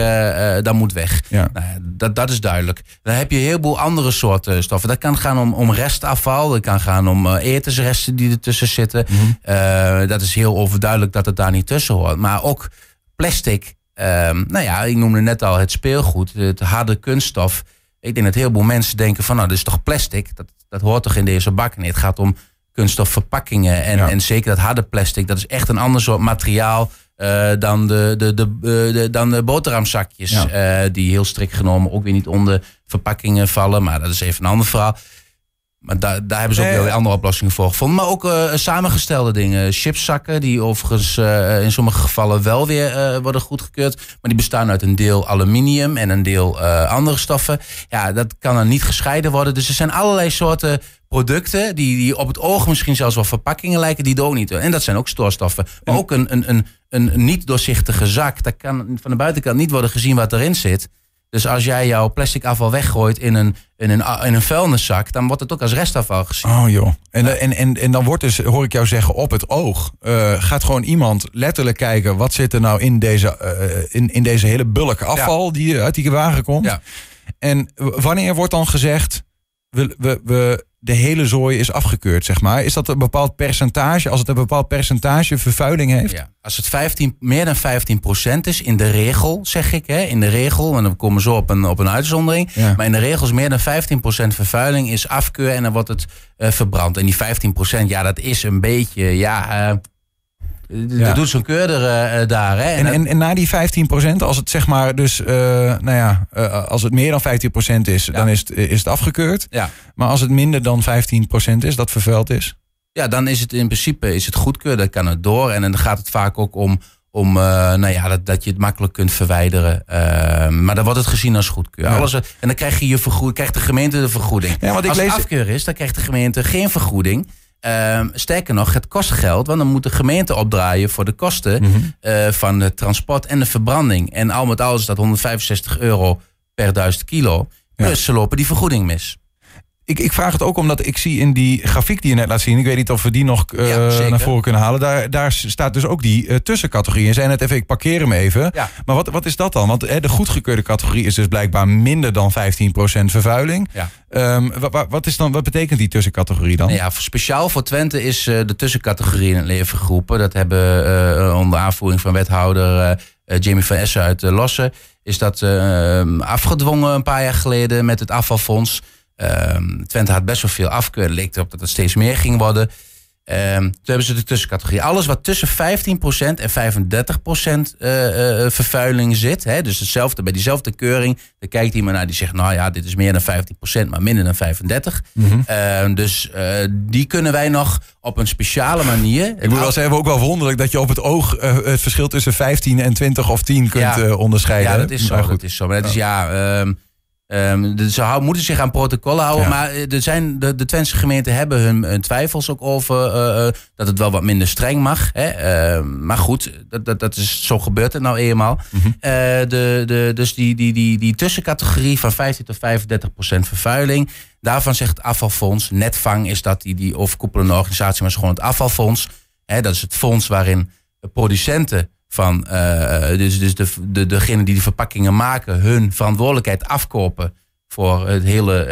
dat 0.62 0.74
moet 0.74 0.92
weg. 0.92 1.22
Ja. 1.28 1.48
Nou, 1.52 1.66
dat, 1.80 2.14
dat 2.14 2.30
is 2.30 2.40
duidelijk. 2.40 2.82
Dan 3.02 3.14
heb 3.14 3.30
je 3.30 3.36
een 3.36 3.44
heleboel 3.44 3.80
andere 3.80 4.10
soorten 4.10 4.62
stoffen. 4.62 4.88
Dat 4.88 4.98
kan 4.98 5.18
gaan 5.18 5.38
om, 5.38 5.54
om 5.54 5.72
restafval, 5.72 6.48
dat 6.48 6.60
kan 6.60 6.80
gaan 6.80 7.08
om 7.08 7.36
etensresten 7.36 8.16
die 8.16 8.30
ertussen 8.30 8.68
zitten. 8.68 9.06
Mm 9.08 9.36
-hmm. 9.42 10.06
dat 10.06 10.22
is 10.22 10.34
heel 10.34 10.56
overduidelijk 10.56 11.12
dat 11.12 11.26
het 11.26 11.36
daar 11.36 11.50
niet 11.50 11.66
tussen 11.66 11.80
hoort. 11.88 12.16
Maar 12.16 12.42
ook 12.42 12.68
plastic. 13.16 13.74
Um, 13.94 14.44
nou 14.48 14.64
ja, 14.64 14.84
ik 14.84 14.96
noemde 14.96 15.20
net 15.20 15.42
al 15.42 15.58
het 15.58 15.70
speelgoed, 15.70 16.32
het 16.32 16.60
harde 16.60 16.96
kunststof. 16.96 17.62
Ik 18.00 18.14
denk 18.14 18.26
dat 18.26 18.34
heel 18.34 18.50
veel 18.52 18.62
mensen 18.62 18.96
denken 18.96 19.24
van 19.24 19.36
nou, 19.36 19.48
dat 19.48 19.56
is 19.56 19.62
toch 19.62 19.82
plastic? 19.82 20.36
Dat, 20.36 20.46
dat 20.68 20.80
hoort 20.80 21.02
toch 21.02 21.14
in 21.14 21.24
deze 21.24 21.50
bak? 21.50 21.76
Nee, 21.76 21.88
het 21.88 21.96
gaat 21.96 22.18
om 22.18 22.36
kunststofverpakkingen. 22.72 23.84
En, 23.84 23.98
en 23.98 24.20
zeker 24.20 24.50
dat 24.50 24.64
harde 24.64 24.82
plastic, 24.82 25.26
dat 25.26 25.36
is 25.36 25.46
echt 25.46 25.68
een 25.68 25.78
ander 25.78 26.00
soort 26.00 26.20
materiaal 26.20 26.90
uh, 27.16 27.50
dan, 27.58 27.86
de, 27.86 28.14
de, 28.18 28.34
de, 28.34 28.58
de, 28.60 29.08
dan 29.10 29.30
de 29.30 29.42
boterhamzakjes. 29.42 30.30
Ja. 30.30 30.84
Uh, 30.84 30.90
die 30.92 31.10
heel 31.10 31.24
strikt 31.24 31.54
genomen 31.54 31.92
ook 31.92 32.02
weer 32.02 32.12
niet 32.12 32.26
onder 32.26 32.62
verpakkingen 32.86 33.48
vallen. 33.48 33.82
Maar 33.82 34.00
dat 34.00 34.10
is 34.10 34.20
even 34.20 34.44
een 34.44 34.50
ander 34.50 34.66
verhaal. 34.66 34.96
Maar 35.82 35.98
daar, 35.98 36.26
daar 36.26 36.38
hebben 36.38 36.56
ze 36.56 36.62
ook 36.62 36.68
nee, 36.68 36.80
weer 36.80 36.90
andere 36.90 37.14
oplossingen 37.14 37.52
voor 37.52 37.68
gevonden. 37.68 37.96
Maar 37.96 38.06
ook 38.06 38.24
uh, 38.24 38.54
samengestelde 38.54 39.32
dingen. 39.32 39.72
Chipszakken, 39.72 40.40
die 40.40 40.62
overigens 40.62 41.16
uh, 41.16 41.62
in 41.62 41.72
sommige 41.72 41.98
gevallen 41.98 42.42
wel 42.42 42.66
weer 42.66 42.96
uh, 42.96 43.18
worden 43.18 43.40
goedgekeurd. 43.40 43.96
Maar 43.96 44.18
die 44.20 44.34
bestaan 44.34 44.70
uit 44.70 44.82
een 44.82 44.96
deel 44.96 45.28
aluminium 45.28 45.96
en 45.96 46.10
een 46.10 46.22
deel 46.22 46.60
andere 46.86 47.16
stoffen. 47.16 47.60
Ja, 47.88 48.12
dat 48.12 48.34
kan 48.38 48.54
dan 48.54 48.68
niet 48.68 48.82
gescheiden 48.82 49.30
worden. 49.30 49.54
Dus 49.54 49.68
er 49.68 49.74
zijn 49.74 49.92
allerlei 49.92 50.30
soorten 50.30 50.80
producten 51.08 51.74
die, 51.74 51.96
die 51.96 52.16
op 52.16 52.26
het 52.26 52.38
oog 52.38 52.68
misschien 52.68 52.96
zelfs 52.96 53.14
wel 53.14 53.24
verpakkingen 53.24 53.80
lijken, 53.80 54.04
die 54.04 54.22
ook 54.22 54.34
niet. 54.34 54.50
En 54.50 54.70
dat 54.70 54.82
zijn 54.82 54.96
ook 54.96 55.08
stoorstoffen. 55.08 55.66
Maar 55.84 55.96
ook 55.96 56.10
een, 56.10 56.32
een, 56.32 56.44
een, 56.48 56.66
een 56.88 57.24
niet 57.24 57.46
doorzichtige 57.46 58.06
zak. 58.06 58.42
Daar 58.42 58.52
kan 58.52 58.98
van 59.00 59.10
de 59.10 59.16
buitenkant 59.16 59.56
niet 59.56 59.70
worden 59.70 59.90
gezien 59.90 60.16
wat 60.16 60.32
erin 60.32 60.54
zit. 60.54 60.88
Dus 61.32 61.46
als 61.46 61.64
jij 61.64 61.86
jouw 61.86 62.12
plastic 62.12 62.44
afval 62.44 62.70
weggooit 62.70 63.18
in 63.18 63.34
een, 63.34 63.56
in 63.76 63.90
een, 63.90 64.04
in 64.24 64.34
een 64.34 64.42
vuilniszak, 64.42 65.12
dan 65.12 65.26
wordt 65.26 65.42
het 65.42 65.52
ook 65.52 65.62
als 65.62 65.72
restafval 65.72 66.24
gezien. 66.24 66.50
Oh 66.50 66.64
joh. 66.68 66.92
En, 67.10 67.24
ja. 67.24 67.30
en, 67.32 67.52
en, 67.52 67.74
en 67.74 67.90
dan 67.90 68.04
wordt 68.04 68.22
dus, 68.22 68.38
hoor 68.38 68.64
ik 68.64 68.72
jou 68.72 68.86
zeggen, 68.86 69.14
op 69.14 69.30
het 69.30 69.48
oog. 69.48 69.92
Uh, 70.02 70.42
gaat 70.42 70.64
gewoon 70.64 70.82
iemand 70.82 71.24
letterlijk 71.30 71.76
kijken, 71.76 72.16
wat 72.16 72.32
zit 72.32 72.52
er 72.52 72.60
nou 72.60 72.80
in 72.80 72.98
deze, 72.98 73.38
uh, 73.42 73.84
in, 73.88 74.08
in 74.12 74.22
deze 74.22 74.46
hele 74.46 74.64
bulk 74.64 75.02
afval 75.02 75.44
ja. 75.44 75.50
die 75.50 75.80
uit 75.80 75.94
die 75.94 76.10
wagen 76.10 76.44
komt. 76.44 76.64
Ja. 76.64 76.80
En 77.38 77.70
wanneer 77.74 78.34
wordt 78.34 78.52
dan 78.52 78.66
gezegd, 78.66 79.22
we, 79.70 79.94
we, 79.98 80.20
we 80.24 80.64
de 80.84 80.92
hele 80.92 81.26
zooi 81.26 81.58
is 81.58 81.72
afgekeurd, 81.72 82.24
zeg 82.24 82.40
maar. 82.40 82.64
Is 82.64 82.72
dat 82.72 82.88
een 82.88 82.98
bepaald 82.98 83.36
percentage, 83.36 84.08
als 84.08 84.18
het 84.18 84.28
een 84.28 84.34
bepaald 84.34 84.68
percentage 84.68 85.38
vervuiling 85.38 85.90
heeft? 85.90 86.12
Ja, 86.12 86.28
als 86.40 86.56
het 86.56 86.66
15, 86.66 87.16
meer 87.18 87.44
dan 87.44 87.56
15 87.56 88.00
procent 88.00 88.46
is, 88.46 88.62
in 88.62 88.76
de 88.76 88.90
regel, 88.90 89.40
zeg 89.42 89.72
ik, 89.72 89.86
hè, 89.86 90.00
in 90.00 90.20
de 90.20 90.28
regel, 90.28 90.76
en 90.76 90.82
dan 90.82 90.96
komen 90.96 91.16
we 91.16 91.22
zo 91.22 91.34
op 91.34 91.50
een, 91.50 91.64
op 91.64 91.78
een 91.78 91.88
uitzondering, 91.88 92.50
ja. 92.52 92.74
maar 92.76 92.86
in 92.86 92.92
de 92.92 92.98
regel 92.98 93.26
is 93.26 93.32
meer 93.32 93.48
dan 93.48 93.60
15 93.60 94.00
procent 94.00 94.34
vervuiling, 94.34 94.90
is 94.90 95.08
afkeur 95.08 95.54
en 95.54 95.62
dan 95.62 95.72
wordt 95.72 95.88
het 95.88 96.06
uh, 96.38 96.50
verbrand. 96.50 96.96
En 96.96 97.04
die 97.04 97.16
15 97.16 97.52
procent, 97.52 97.88
ja, 97.88 98.02
dat 98.02 98.18
is 98.18 98.42
een 98.42 98.60
beetje, 98.60 99.16
ja... 99.16 99.70
Uh, 99.70 99.76
ja. 100.72 101.06
Dat 101.06 101.14
doet 101.14 101.28
zo'n 101.28 101.42
keurder 101.42 101.80
uh, 101.80 102.26
daar. 102.26 102.56
Hè? 102.56 102.70
En, 102.70 102.86
en, 102.86 103.06
en, 103.06 103.18
na 103.18 103.34
die 103.34 103.48
15%, 103.48 103.50
als 104.18 104.36
het 104.36 104.50
zeg 104.50 104.66
maar 104.66 104.94
dus, 104.94 105.20
uh, 105.20 105.26
nou 105.26 105.96
ja, 105.96 106.26
uh, 106.36 106.64
als 106.66 106.82
het 106.82 106.92
meer 106.92 107.10
dan 107.10 107.22
15% 107.78 107.80
is, 107.82 108.04
ja. 108.04 108.12
dan 108.12 108.28
is 108.28 108.38
het, 108.38 108.50
is 108.50 108.78
het 108.78 108.88
afgekeurd. 108.88 109.46
Ja. 109.50 109.70
Maar 109.94 110.08
als 110.08 110.20
het 110.20 110.30
minder 110.30 110.62
dan 110.62 110.82
15% 110.82 110.86
is, 111.58 111.76
dat 111.76 111.90
vervuild 111.90 112.30
is. 112.30 112.54
Ja, 112.92 113.08
dan 113.08 113.28
is 113.28 113.40
het 113.40 113.52
in 113.52 113.66
principe 113.66 114.14
is 114.14 114.26
het 114.26 114.34
goedkeur, 114.34 114.76
dan 114.76 114.90
kan 114.90 115.06
het 115.06 115.22
door. 115.22 115.50
En 115.50 115.62
dan 115.62 115.78
gaat 115.78 115.98
het 115.98 116.10
vaak 116.10 116.38
ook 116.38 116.54
om, 116.54 116.80
om 117.10 117.32
nou 117.32 117.88
ja, 117.88 118.08
dat, 118.08 118.26
dat 118.26 118.44
je 118.44 118.50
het 118.50 118.58
makkelijk 118.58 118.92
kunt 118.92 119.12
verwijderen. 119.12 119.82
maar 120.64 120.74
dan 120.74 120.84
wordt 120.84 120.98
het 120.98 121.08
gezien 121.08 121.36
als 121.36 121.48
goedkeur. 121.48 121.84
Ja. 121.84 121.96
Alles, 121.96 122.14
en 122.14 122.22
dan 122.40 122.54
krijg 122.54 122.78
je 122.78 122.88
je 122.88 122.98
vergoeding, 122.98 123.34
krijgt 123.34 123.54
de 123.54 123.60
gemeente 123.60 124.00
de 124.00 124.08
vergoeding. 124.08 124.56
Ja, 124.60 124.72
want 124.72 124.84
ik 124.84 124.88
als 124.88 124.98
lees... 124.98 125.10
het 125.10 125.18
afkeur 125.18 125.48
is, 125.48 125.64
dan 125.64 125.74
krijgt 125.74 125.94
de 125.94 126.00
gemeente 126.00 126.44
geen 126.44 126.70
vergoeding. 126.70 127.26
Ehm, 127.62 128.08
sterker 128.12 128.54
nog, 128.54 128.74
het 128.74 128.88
kost 128.88 129.10
geld, 129.10 129.46
want 129.46 129.58
dan 129.58 129.68
moet 129.68 129.82
de 129.82 129.90
gemeente 129.90 130.34
opdraaien 130.34 130.90
voor 130.90 131.04
de 131.04 131.12
kosten 131.12 131.62
mhm. 131.62 132.32
van 132.32 132.60
het 132.60 132.76
transport 132.76 133.26
en 133.26 133.38
de 133.38 133.46
verbranding. 133.46 134.12
En 134.12 134.30
al 134.30 134.46
met 134.46 134.60
al 134.60 134.74
is 134.74 134.86
dat 134.86 134.96
165 134.96 135.78
euro 135.78 136.20
per 136.54 136.72
duizend 136.72 137.04
kilo. 137.04 137.48
Dus 137.76 138.04
ze 138.04 138.12
lopen 138.12 138.36
die 138.36 138.46
vergoeding 138.46 138.86
mis. 138.86 139.16
Ik, 139.84 139.98
ik, 139.98 140.12
vraag 140.12 140.32
het 140.32 140.42
ook 140.42 140.56
omdat 140.56 140.86
ik 140.86 140.98
zie 140.98 141.20
in 141.20 141.32
die 141.32 141.66
grafiek 141.66 142.02
die 142.02 142.10
je 142.10 142.16
net 142.16 142.28
laat 142.28 142.40
zien. 142.40 142.58
Ik 142.58 142.64
weet 142.64 142.76
niet 142.76 142.90
of 142.90 143.02
we 143.02 143.10
die 143.10 143.24
nog 143.24 143.44
uh, 143.52 144.08
naar 144.08 144.20
voren 144.20 144.42
kunnen 144.42 144.60
halen. 144.60 144.80
Daar, 144.80 145.10
daar 145.10 145.32
staat 145.32 145.74
dus 145.74 145.86
ook 145.86 146.02
die 146.02 146.26
uh, 146.26 146.36
tussencategorie. 146.36 147.06
Je 147.06 147.12
zei 147.12 147.28
net 147.28 147.40
even, 147.40 147.56
ik 147.56 147.66
parkeer 147.66 148.00
hem 148.00 148.12
even. 148.12 148.50
Ja. 148.54 148.70
Maar 148.84 148.96
wat, 148.96 149.08
wat 149.08 149.26
is 149.26 149.36
dat 149.36 149.52
dan? 149.52 149.68
Want 149.68 149.84
uh, 149.84 149.96
de 150.00 150.08
goedgekeurde 150.08 150.62
categorie 150.62 151.04
is 151.04 151.14
dus 151.14 151.26
blijkbaar 151.26 151.68
minder 151.68 152.12
dan 152.12 152.32
15% 152.32 152.34
vervuiling. 153.04 153.68
Ja. 153.72 153.90
Um, 154.34 154.52
wat, 154.58 154.86
wat, 154.88 155.06
is 155.06 155.16
dan, 155.16 155.32
wat 155.32 155.44
betekent 155.44 155.78
die 155.78 155.88
tussencategorie 155.88 156.56
dan? 156.56 156.72
Ja, 156.72 156.90
speciaal 156.90 157.48
voor 157.48 157.62
Twente 157.62 158.02
is 158.02 158.24
de 158.24 158.56
tussencategorie 158.56 159.30
in 159.30 159.36
het 159.36 159.46
leven 159.46 159.78
geroepen. 159.78 160.18
Dat 160.18 160.32
hebben 160.32 161.36
onder 161.36 161.58
aanvoering 161.58 162.00
van 162.00 162.12
wethouder 162.12 162.98
Jamie 163.24 163.64
van 163.64 163.76
Essen 163.76 164.02
uit 164.02 164.22
Lossen. 164.22 164.72
Is 165.02 165.18
dat 165.18 165.42
afgedwongen 166.18 166.94
een 166.94 167.02
paar 167.02 167.22
jaar 167.22 167.34
geleden 167.34 167.84
met 167.84 168.00
het 168.00 168.10
afvalfonds. 168.10 168.82
Um, 169.22 169.86
Twente 169.86 170.12
had 170.12 170.24
best 170.24 170.42
wel 170.42 170.50
veel 170.50 170.68
afkeur. 170.68 171.04
Het 171.04 171.12
leek 171.12 171.36
erop 171.36 171.50
dat 171.50 171.60
het 171.60 171.68
steeds 171.68 171.94
meer 171.94 172.16
ging 172.16 172.38
worden. 172.38 172.70
Um, 173.24 173.60
toen 173.60 173.80
hebben 173.84 174.04
ze 174.04 174.14
de 174.14 174.22
tussencategorie. 174.22 174.82
Alles 174.82 175.06
wat 175.06 175.24
tussen 175.24 175.48
15% 175.48 175.52
en 175.54 176.50
35% 176.50 176.52
uh, 177.78 178.40
uh, 178.40 178.50
vervuiling 178.50 179.16
zit. 179.16 179.44
Hè, 179.44 179.62
dus 179.62 179.78
hetzelfde, 179.78 180.22
bij 180.22 180.32
diezelfde 180.32 180.72
keuring. 180.72 181.18
Dan 181.38 181.48
kijkt 181.48 181.74
iemand 181.74 181.96
naar 181.96 182.06
die 182.06 182.14
zegt: 182.14 182.32
Nou 182.32 182.52
ja, 182.52 182.70
dit 182.70 182.84
is 182.84 182.94
meer 182.94 183.12
dan 183.12 183.22
15%, 183.84 183.88
maar 183.88 184.02
minder 184.02 184.24
dan 184.24 184.34
35%. 184.34 184.66
Mm 185.12 185.44
-hmm. 185.46 185.94
dus 185.94 186.30
uh, 186.34 186.54
die 186.70 187.04
kunnen 187.04 187.32
wij 187.32 187.48
nog 187.48 187.80
op 188.00 188.16
een 188.16 188.26
speciale 188.26 188.84
manier. 188.84 189.34
Ik 189.40 189.48
moet 189.48 189.58
wel 189.58 189.72
zeggen, 189.72 189.96
ook 189.96 190.04
wel 190.04 190.18
wonderlijk 190.18 190.58
dat 190.58 190.70
je 190.70 190.80
op 190.80 190.88
het 190.88 191.00
oog 191.00 191.36
het 191.40 191.80
verschil 191.80 192.08
tussen 192.08 192.32
15 192.32 192.80
en 192.80 192.94
20 192.94 193.30
of 193.30 193.42
10 193.42 193.68
kunt 193.68 193.84
ja, 193.84 194.14
onderscheiden. 194.14 194.72
Ja, 194.72 194.78
dat 194.78 194.90
is 194.90 195.06
zo. 195.06 195.14
Maar 195.14 195.24
goed. 195.24 195.32
Dat 195.32 195.42
is 195.42 195.56
zo. 195.56 195.66
Maar 195.66 195.82
dat 195.82 195.90
is 195.90 195.96
ja. 195.96 196.60
Um, 196.60 196.78
Um, 197.26 197.78
ze 197.88 198.18
moeten 198.20 198.42
zich 198.42 198.58
aan 198.58 198.70
protocollen 198.70 199.24
houden. 199.24 199.48
Maar 199.48 199.70
eh, 199.70 199.92
er 199.92 200.02
zijn, 200.02 200.38
de, 200.38 200.54
de 200.54 200.64
Twentse 200.64 200.96
gemeenten 200.96 201.34
hebben 201.34 201.60
hun, 201.60 202.00
twijfels 202.00 202.50
ook 202.50 202.62
over 202.62 203.06
uh, 203.06 203.52
dat 203.74 203.86
het 203.86 203.98
wel 203.98 204.10
wat 204.10 204.22
minder 204.22 204.48
streng 204.48 204.80
mag. 204.80 205.10
Hè? 205.12 205.76
Uh, 205.78 205.84
maar 205.84 206.18
goed, 206.18 206.52
dat, 206.68 206.84
dat, 206.84 206.98
dat 206.98 207.16
is, 207.16 207.46
zo 207.46 207.58
gebeurt 207.58 207.92
het 207.92 208.02
nou 208.02 208.16
eenmaal. 208.16 208.60
Mm 208.70 208.80
-hmm. 208.80 208.94
de, 209.48 209.82
de, 209.86 210.10
dus 210.14 210.34
die, 210.34 210.54
die, 210.54 210.72
die, 210.72 210.98
die 210.98 211.14
tussencategorie 211.14 211.98
van 211.98 212.12
15 212.12 212.44
tot 212.44 212.58
35 212.58 213.12
procent 213.12 213.48
vervuiling. 213.48 214.10
Daarvan 214.40 214.74
zegt 214.74 214.96
het 214.96 215.02
afvalfonds. 215.02 215.70
Netvang 215.70 216.28
is 216.30 216.42
dat 216.42 216.62
die, 216.62 216.74
die 216.74 216.96
overkoepelende 216.96 217.54
organisatie, 217.54 218.00
maar 218.00 218.10
is 218.10 218.16
gewoon 218.16 218.34
het 218.34 218.40
afvalfonds. 218.40 219.08
Hè? 219.46 219.60
Dat 219.60 219.74
is 219.74 219.82
het 219.82 219.94
fonds 219.94 220.26
waarin 220.26 220.70
producenten 221.12 221.90
van 222.12 222.46
uh, 222.50 223.08
dus, 223.08 223.38
dus 223.38 223.54
de, 223.54 223.66
de, 223.80 224.06
degene 224.06 224.42
die 224.42 224.54
de 224.54 224.60
verpakkingen 224.60 225.16
maken, 225.16 225.60
hun 225.60 225.92
verantwoordelijkheid 225.92 226.68
afkopen 226.68 227.34
voor 227.68 228.08
het 228.08 228.22
hele. 228.22 228.66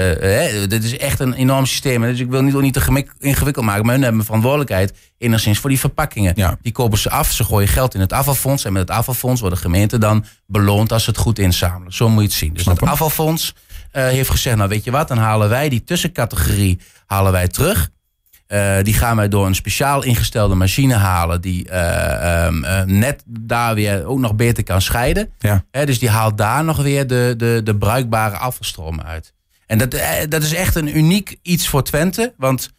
Uh, 0.63 0.69
dit 0.69 0.85
is 0.85 0.97
echt 0.97 1.21
een 1.21 1.33
enorm 1.33 1.67
systeem. 1.67 2.03
Dus 2.03 2.21
ik 2.21 2.31
wil 2.31 2.43
niet, 2.43 2.61
niet 2.61 2.73
te 2.73 3.07
ingewikkeld 3.19 3.65
maken, 3.65 3.85
maar 3.85 3.95
hun 3.95 4.03
hebben 4.03 4.25
verantwoordelijkheid 4.25 4.93
enigszins 5.19 5.59
voor 5.59 5.71
die 5.71 5.79
verpakkingen. 5.79 6.33
Ja. 6.37 6.59
Die 6.63 6.73
kopen 6.73 6.99
ze 6.99 7.11
af, 7.11 7.31
ze 7.31 7.45
gooien 7.45 7.69
geld 7.69 7.95
in 7.95 8.01
het 8.01 8.13
afvalfonds. 8.13 8.65
En 8.65 8.73
met 8.73 8.83
het 8.83 8.91
afvalfonds 8.91 9.41
worden 9.41 9.59
gemeenten 9.59 10.01
dan 10.01 10.25
beloond 10.47 10.93
als 10.93 11.05
ze 11.05 11.11
het 11.11 11.19
goed 11.19 11.39
inzamelen. 11.39 11.93
Zo 11.93 12.09
moet 12.09 12.23
je 12.23 12.29
het 12.29 12.37
zien. 12.37 12.55
Dus 12.55 12.65
het 12.65 12.83
afvalfonds 12.83 13.55
heeft 13.91 14.31
gezegd: 14.31 14.57
nou 14.57 14.69
weet 14.69 14.85
je 14.85 14.91
wat, 14.91 15.09
dan 15.09 15.19
halen 15.19 15.49
wij 15.49 15.69
die 15.69 15.85
tussencategorie 15.85 16.79
halen 17.07 17.33
wij 17.33 17.49
terug. 17.49 17.91
Uh, 18.53 18.77
die 18.83 18.95
gaan 18.95 19.17
wij 19.17 19.29
door 19.29 19.47
een 19.47 19.55
speciaal 19.55 20.03
ingestelde 20.03 20.55
machine 20.55 20.95
halen. 20.95 21.41
Die 21.41 21.69
uh, 21.69 22.47
um, 22.47 22.65
uh, 22.65 22.83
net 22.83 23.23
daar 23.27 23.75
weer 23.75 24.05
ook 24.05 24.19
nog 24.19 24.35
beter 24.35 24.65
kan 24.65 24.81
scheiden. 24.81 25.31
Ja. 25.39 25.65
dus 25.85 25.99
die 25.99 26.09
haalt 26.09 26.39
daar 26.39 26.65
nog 26.65 26.83
weer 26.83 27.07
de, 27.07 27.35
de, 27.37 27.61
de 27.65 27.77
bruikbare 27.77 28.37
afvalstromen 28.37 29.05
uit. 29.05 29.33
En 29.67 29.79
dat, 29.79 29.97
dat 30.29 30.43
is 30.43 30.55
echt 30.55 30.75
een 30.75 30.97
uniek 30.97 31.37
iets 31.43 31.69
voor 31.69 31.83
Twente. 31.83 32.35
Want 32.37 32.71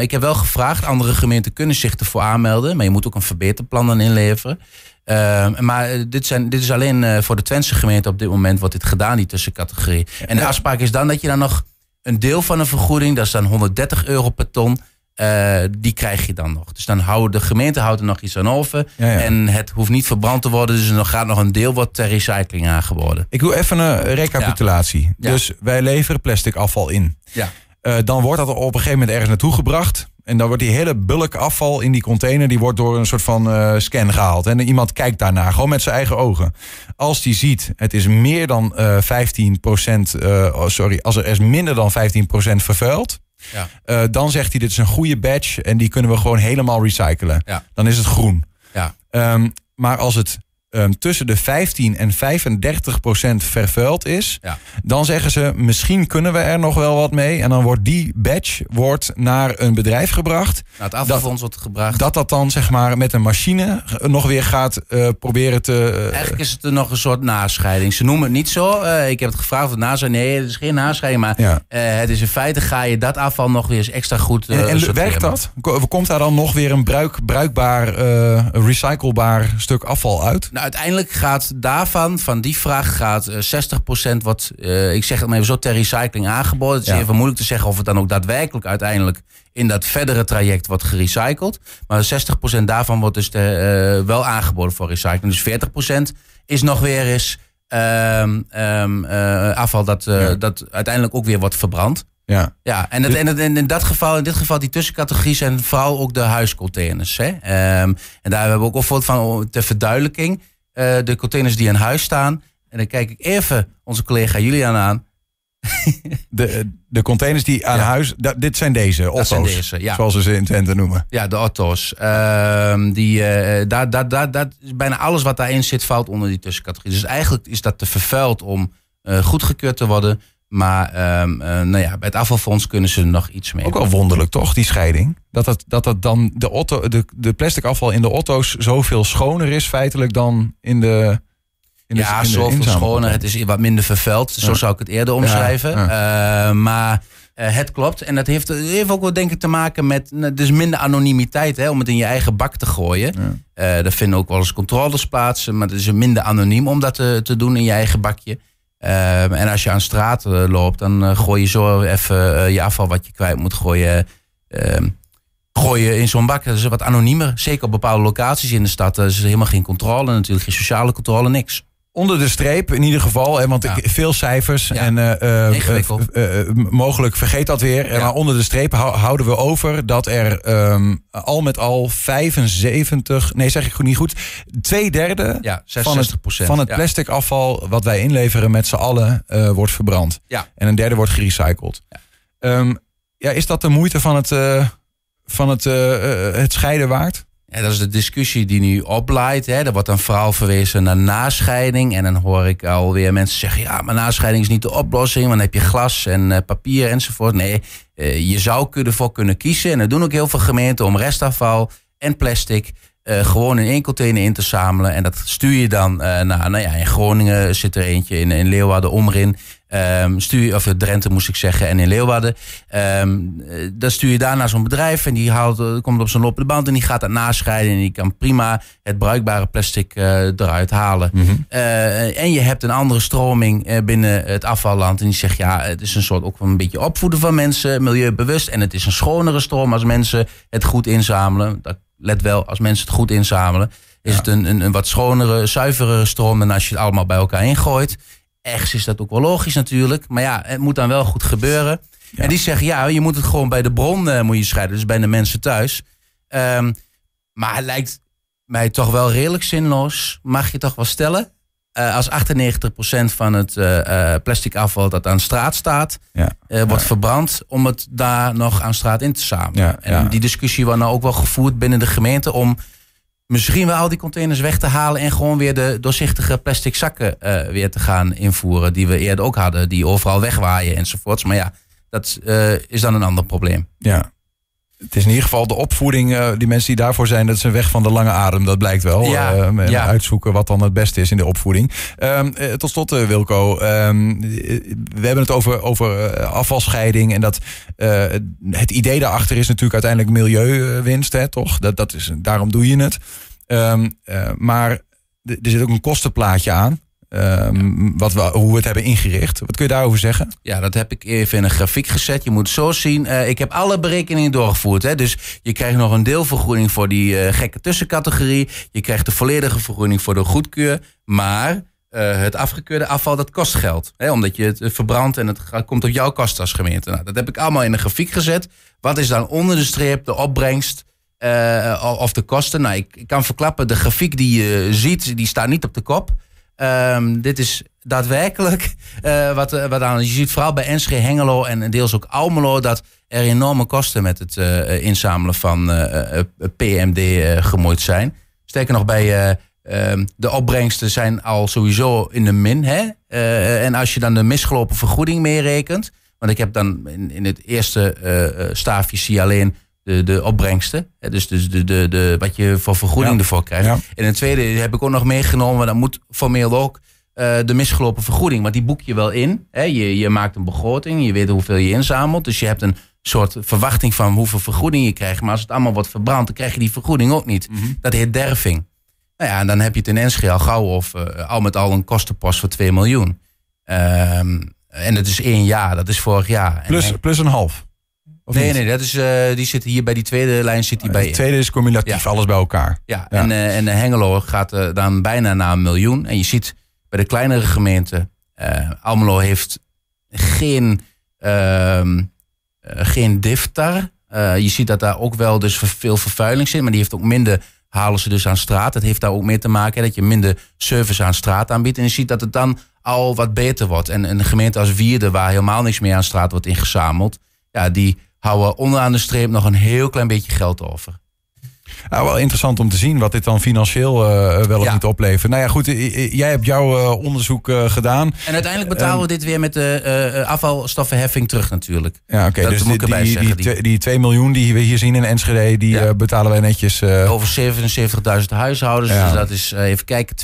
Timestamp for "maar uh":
146.54-147.54, 321.04-321.60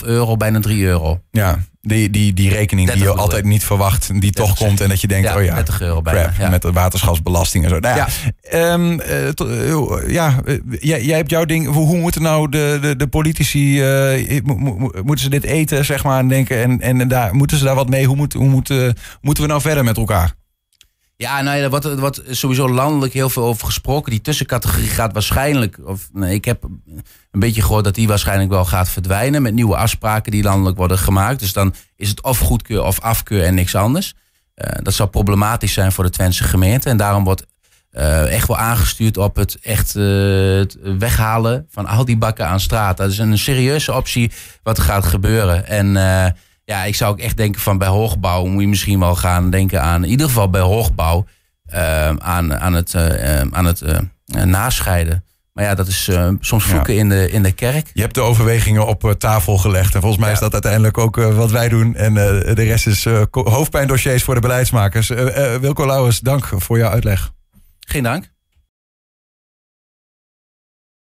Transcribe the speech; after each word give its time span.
2,5 0.00 0.06
euro, 0.06 0.36
bijna 0.36 0.60
3 0.60 0.84
euro. 0.84 1.20
Ja, 1.30 1.58
die, 1.84 2.10
die, 2.10 2.32
die 2.32 2.50
rekening 2.50 2.90
die 2.90 3.02
je 3.02 3.10
altijd 3.10 3.44
niet 3.44 3.64
verwacht, 3.64 4.20
die 4.20 4.30
toch 4.30 4.56
komt. 4.56 4.80
En 4.80 4.88
dat 4.88 5.00
je 5.00 5.06
denkt, 5.06 5.28
ja, 5.28 5.36
oh 5.36 5.44
ja, 5.44 5.54
30 5.54 5.80
euro 5.80 6.02
bijna, 6.02 6.22
crap, 6.22 6.34
ja. 6.38 6.48
met 6.48 6.62
de 6.62 6.72
waterschapsbelasting 6.72 7.64
en 7.64 7.70
zo. 7.70 7.78
Nou, 7.78 7.96
ja, 7.96 8.08
ja. 8.50 8.72
Um, 8.72 8.92
uh, 8.92 9.28
to, 9.28 9.48
uh, 9.48 10.12
ja 10.12 10.40
jij, 10.80 11.04
jij 11.04 11.16
hebt 11.16 11.30
jouw 11.30 11.44
ding. 11.44 11.66
Hoe, 11.66 11.86
hoe 11.86 11.98
moeten 11.98 12.22
nou 12.22 12.48
de, 12.48 12.78
de, 12.80 12.96
de 12.96 13.06
politici, 13.06 13.80
uh, 14.12 14.40
mo, 14.44 14.54
mo, 14.54 14.90
moeten 15.04 15.24
ze 15.24 15.30
dit 15.30 15.44
eten, 15.44 15.84
zeg 15.84 16.04
maar, 16.04 16.18
en 16.18 16.28
denken? 16.28 16.62
En, 16.62 17.00
en 17.00 17.08
daar, 17.08 17.34
moeten 17.34 17.56
ze 17.56 17.64
daar 17.64 17.74
wat 17.74 17.88
mee? 17.88 18.06
Hoe, 18.06 18.16
moet, 18.16 18.32
hoe 18.32 18.48
moet, 18.48 18.68
moeten 19.20 19.42
we 19.42 19.48
nou 19.48 19.60
verder 19.60 19.84
met 19.84 19.96
elkaar? 19.96 20.34
Ja, 21.22 21.40
nou 21.40 21.58
ja, 21.58 21.68
wat, 21.68 21.84
wat 21.84 22.22
sowieso 22.30 22.68
landelijk 22.68 23.12
heel 23.12 23.28
veel 23.28 23.44
over 23.44 23.66
gesproken. 23.66 24.10
Die 24.10 24.20
tussencategorie 24.20 24.88
gaat 24.88 25.12
waarschijnlijk, 25.12 25.78
of 25.84 26.08
nee, 26.12 26.34
ik 26.34 26.44
heb 26.44 26.62
een 27.30 27.40
beetje 27.40 27.62
gehoord 27.62 27.84
dat 27.84 27.94
die 27.94 28.08
waarschijnlijk 28.08 28.50
wel 28.50 28.64
gaat 28.64 28.88
verdwijnen 28.88 29.42
met 29.42 29.54
nieuwe 29.54 29.76
afspraken 29.76 30.32
die 30.32 30.42
landelijk 30.42 30.76
worden 30.76 30.98
gemaakt. 30.98 31.40
Dus 31.40 31.52
dan 31.52 31.74
is 31.96 32.08
het 32.08 32.22
of 32.22 32.38
goedkeur 32.38 32.82
of 32.82 33.00
afkeur 33.00 33.44
en 33.44 33.54
niks 33.54 33.74
anders. 33.74 34.14
Uh, 34.54 34.66
dat 34.82 34.94
zou 34.94 35.08
problematisch 35.08 35.72
zijn 35.72 35.92
voor 35.92 36.04
de 36.04 36.10
Twentse 36.10 36.44
gemeente. 36.44 36.88
En 36.88 36.96
daarom 36.96 37.24
wordt 37.24 37.46
uh, 37.92 38.32
echt 38.32 38.48
wel 38.48 38.58
aangestuurd 38.58 39.16
op 39.16 39.36
het 39.36 39.58
echt 39.60 39.94
uh, 39.94 40.58
het 40.58 40.76
weghalen 40.98 41.66
van 41.70 41.86
al 41.86 42.04
die 42.04 42.16
bakken 42.16 42.46
aan 42.46 42.60
straat. 42.60 42.96
Dat 42.96 43.10
is 43.10 43.18
een 43.18 43.38
serieuze 43.38 43.94
optie 43.94 44.32
wat 44.62 44.78
gaat 44.78 45.04
gebeuren. 45.04 45.66
En 45.66 45.96
ja, 46.64 46.84
ik 46.84 46.94
zou 46.94 47.12
ook 47.12 47.18
echt 47.18 47.36
denken 47.36 47.60
van 47.60 47.78
bij 47.78 47.88
hoogbouw 47.88 48.44
moet 48.44 48.62
je 48.62 48.68
misschien 48.68 48.98
wel 48.98 49.14
gaan 49.14 49.50
denken 49.50 49.82
aan, 49.82 50.04
in 50.04 50.10
ieder 50.10 50.26
geval 50.26 50.50
bij 50.50 50.60
hoogbouw, 50.60 51.26
uh, 51.74 52.08
aan, 52.08 52.54
aan 52.54 52.74
het, 52.74 52.94
uh, 52.94 53.40
aan 53.50 53.64
het 53.64 53.80
uh, 53.80 54.42
nascheiden. 54.42 55.24
Maar 55.52 55.64
ja, 55.64 55.74
dat 55.74 55.86
is 55.86 56.10
soms 56.40 56.64
vloeken 56.64 56.96
in, 56.96 57.08
de, 57.08 57.30
in 57.30 57.42
de 57.42 57.52
kerk. 57.52 57.90
Je 57.94 58.00
hebt 58.00 58.14
de 58.14 58.20
overwegingen 58.20 58.86
op 58.86 59.14
tafel 59.18 59.58
gelegd. 59.58 59.94
En 59.94 60.00
volgens 60.00 60.22
mij 60.22 60.32
is 60.32 60.38
dat 60.38 60.52
uiteindelijk 60.52 60.98
ook 60.98 61.16
wat 61.16 61.50
wij 61.50 61.68
doen. 61.68 61.94
En 61.94 62.14
de 62.14 62.52
rest 62.54 62.86
is 62.86 63.04
hoofdpijndossiers 63.30 64.22
voor 64.22 64.34
de 64.34 64.40
beleidsmakers. 64.40 65.08
Wilco 65.60 65.86
Lauwers, 65.86 66.20
dank 66.20 66.50
voor 66.56 66.78
jouw 66.78 66.90
uitleg. 66.90 67.32
Geen 67.80 68.02
dank. 68.02 68.31